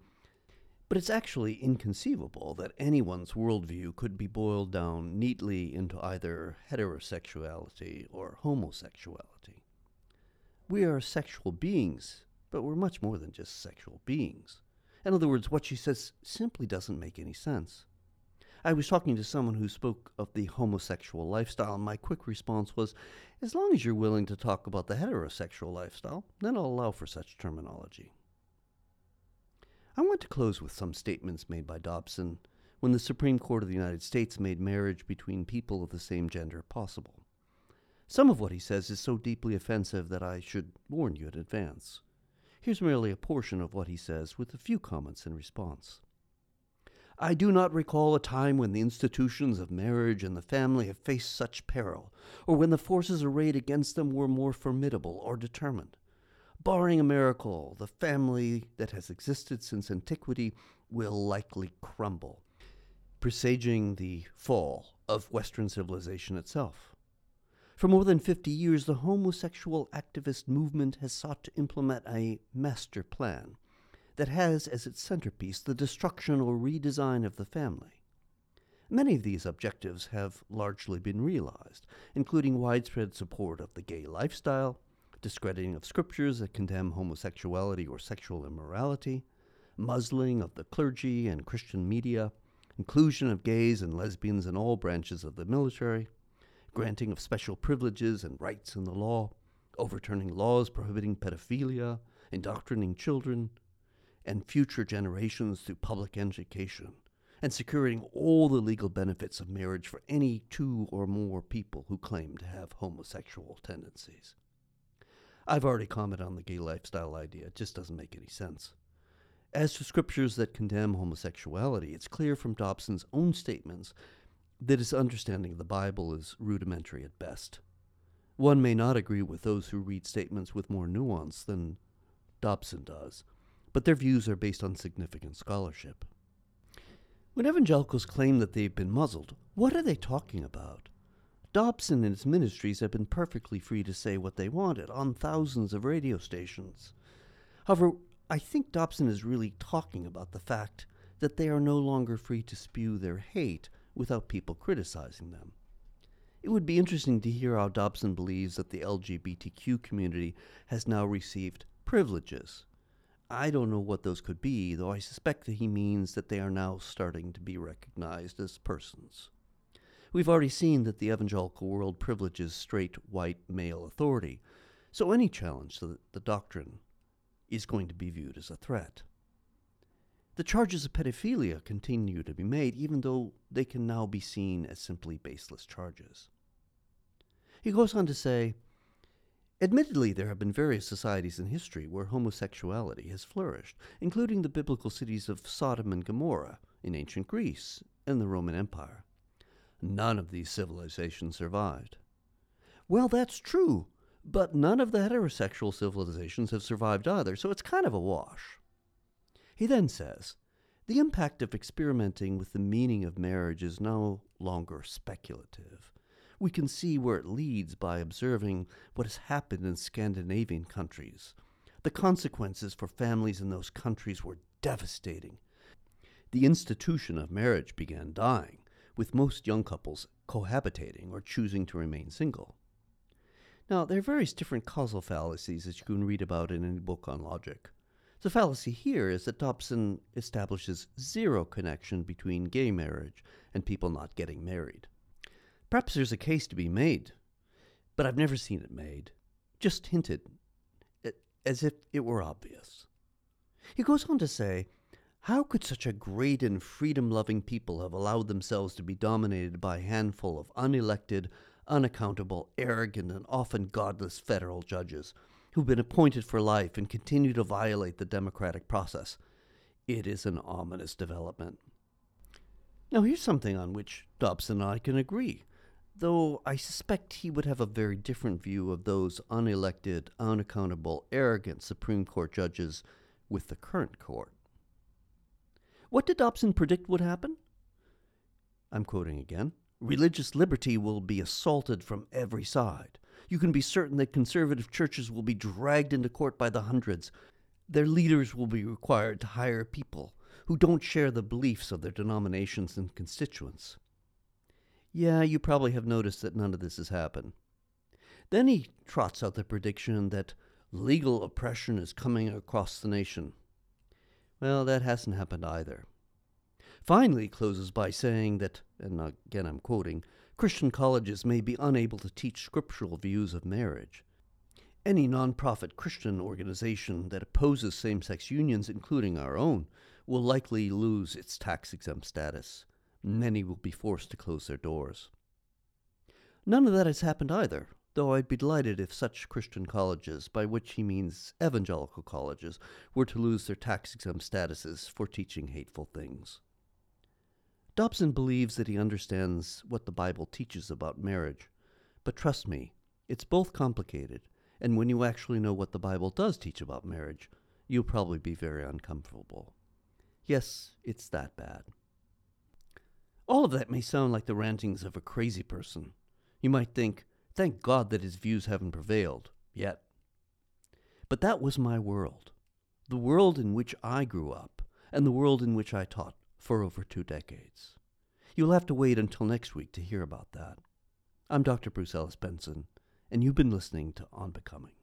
[0.89, 8.07] but it's actually inconceivable that anyone's worldview could be boiled down neatly into either heterosexuality
[8.09, 9.63] or homosexuality.
[10.67, 14.59] We are sexual beings, but we're much more than just sexual beings.
[15.05, 17.85] In other words, what she says simply doesn't make any sense.
[18.63, 22.75] I was talking to someone who spoke of the homosexual lifestyle, and my quick response
[22.75, 22.93] was
[23.41, 27.07] as long as you're willing to talk about the heterosexual lifestyle, then I'll allow for
[27.07, 28.13] such terminology.
[29.97, 32.37] I want to close with some statements made by Dobson
[32.81, 36.29] when the Supreme Court of the United States made marriage between people of the same
[36.29, 37.15] gender possible.
[38.07, 41.39] Some of what he says is so deeply offensive that I should warn you in
[41.39, 42.01] advance.
[42.61, 46.01] Here's merely a portion of what he says with a few comments in response.
[47.23, 50.97] I do not recall a time when the institutions of marriage and the family have
[50.97, 52.11] faced such peril,
[52.47, 55.97] or when the forces arrayed against them were more formidable or determined.
[56.63, 60.55] Barring a miracle, the family that has existed since antiquity
[60.89, 62.41] will likely crumble,
[63.19, 66.95] presaging the fall of Western civilization itself.
[67.75, 73.03] For more than 50 years, the homosexual activist movement has sought to implement a master
[73.03, 73.57] plan
[74.15, 78.01] that has as its centerpiece the destruction or redesign of the family.
[78.89, 84.79] Many of these objectives have largely been realized, including widespread support of the gay lifestyle,
[85.21, 89.23] discrediting of scriptures that condemn homosexuality or sexual immorality,
[89.77, 92.31] muzzling of the clergy and Christian media,
[92.77, 96.07] inclusion of gays and lesbians in all branches of the military,
[96.73, 99.29] granting of special privileges and rights in the law,
[99.77, 101.99] overturning laws prohibiting pedophilia,
[102.31, 103.49] indoctrinating children,
[104.25, 106.93] and future generations through public education,
[107.41, 111.97] and securing all the legal benefits of marriage for any two or more people who
[111.97, 114.35] claim to have homosexual tendencies.
[115.47, 118.73] I've already commented on the gay lifestyle idea, it just doesn't make any sense.
[119.53, 123.93] As to scriptures that condemn homosexuality, it's clear from Dobson's own statements
[124.61, 127.59] that his understanding of the Bible is rudimentary at best.
[128.37, 131.77] One may not agree with those who read statements with more nuance than
[132.39, 133.23] Dobson does,
[133.73, 136.05] but their views are based on significant scholarship.
[137.33, 140.89] When evangelicals claim that they've been muzzled, what are they talking about?
[141.53, 145.73] Dobson and his ministries have been perfectly free to say what they wanted on thousands
[145.73, 146.93] of radio stations.
[147.65, 147.91] However,
[148.29, 150.85] I think Dobson is really talking about the fact
[151.19, 155.51] that they are no longer free to spew their hate without people criticizing them.
[156.43, 160.35] It would be interesting to hear how Dobson believes that the LGBTQ community
[160.67, 162.65] has now received privileges
[163.31, 166.41] I don't know what those could be, though I suspect that he means that they
[166.41, 169.29] are now starting to be recognized as persons.
[170.11, 174.41] We've already seen that the evangelical world privileges straight white male authority,
[174.91, 176.79] so any challenge to the doctrine
[177.47, 179.03] is going to be viewed as a threat.
[180.35, 184.65] The charges of pedophilia continue to be made, even though they can now be seen
[184.65, 186.27] as simply baseless charges.
[187.61, 188.55] He goes on to say,
[189.63, 194.89] Admittedly, there have been various societies in history where homosexuality has flourished, including the biblical
[194.89, 199.05] cities of Sodom and Gomorrah in ancient Greece and the Roman Empire.
[199.79, 201.97] None of these civilizations survived.
[202.87, 203.85] Well, that's true,
[204.25, 208.59] but none of the heterosexual civilizations have survived either, so it's kind of a wash.
[209.53, 210.37] He then says,
[210.87, 215.91] the impact of experimenting with the meaning of marriage is no longer speculative.
[216.41, 218.65] We can see where it leads by observing
[218.95, 221.35] what has happened in Scandinavian countries.
[221.83, 225.37] The consequences for families in those countries were devastating.
[226.31, 228.57] The institution of marriage began dying,
[228.95, 232.55] with most young couples cohabitating or choosing to remain single.
[233.69, 237.07] Now, there are various different causal fallacies that you can read about in any book
[237.07, 237.69] on logic.
[238.21, 243.23] The fallacy here is that Dobson establishes zero connection between gay marriage
[243.53, 244.87] and people not getting married.
[245.71, 247.13] Perhaps there's a case to be made,
[247.95, 249.11] but I've never seen it made.
[249.57, 250.19] Just hinted,
[251.45, 252.87] as if it were obvious.
[253.73, 254.67] He goes on to say,
[255.21, 259.61] How could such a great and freedom loving people have allowed themselves to be dominated
[259.61, 261.27] by a handful of unelected,
[261.69, 265.13] unaccountable, arrogant, and often godless federal judges
[265.51, 269.17] who've been appointed for life and continue to violate the democratic process?
[269.87, 271.59] It is an ominous development.
[272.91, 275.45] Now, here's something on which Dobson and I can agree
[276.01, 281.61] though I suspect he would have a very different view of those unelected, unaccountable, arrogant
[281.61, 282.83] Supreme Court judges
[283.29, 284.33] with the current court.
[285.91, 287.37] What did Dobson predict would happen?
[288.71, 289.51] I'm quoting again.
[289.79, 292.97] Religious liberty will be assaulted from every side.
[293.29, 297.11] You can be certain that conservative churches will be dragged into court by the hundreds.
[297.69, 300.15] Their leaders will be required to hire people
[300.47, 303.77] who don't share the beliefs of their denominations and constituents.
[304.93, 307.31] Yeah, you probably have noticed that none of this has happened.
[308.29, 310.33] Then he trots out the prediction that
[310.71, 313.33] legal oppression is coming across the nation.
[314.41, 315.85] Well, that hasn't happened either.
[316.81, 320.03] Finally, closes by saying that, and again I'm quoting,
[320.35, 324.03] Christian colleges may be unable to teach scriptural views of marriage.
[324.85, 329.67] Any nonprofit Christian organization that opposes same sex unions, including our own,
[330.07, 332.65] will likely lose its tax exempt status
[333.03, 335.09] many will be forced to close their doors.
[336.45, 340.45] None of that has happened either, though I'd be delighted if such Christian colleges, by
[340.45, 342.59] which he means evangelical colleges,
[342.95, 346.39] were to lose their tax exempt statuses for teaching hateful things.
[347.75, 351.49] Dobson believes that he understands what the Bible teaches about marriage,
[352.03, 352.73] but trust me,
[353.07, 354.21] it's both complicated,
[354.59, 357.29] and when you actually know what the Bible does teach about marriage,
[357.67, 359.53] you'll probably be very uncomfortable.
[360.25, 361.63] Yes, it's that bad.
[363.31, 365.93] All of that may sound like the rantings of a crazy person.
[366.41, 369.83] You might think, thank God that his views haven't prevailed yet.
[371.07, 372.31] But that was my world,
[372.89, 374.61] the world in which I grew up,
[374.91, 377.75] and the world in which I taught for over two decades.
[378.35, 380.57] You'll have to wait until next week to hear about that.
[381.29, 381.71] I'm Dr.
[381.71, 382.65] Bruce Ellis Benson,
[383.09, 384.73] and you've been listening to On Becoming.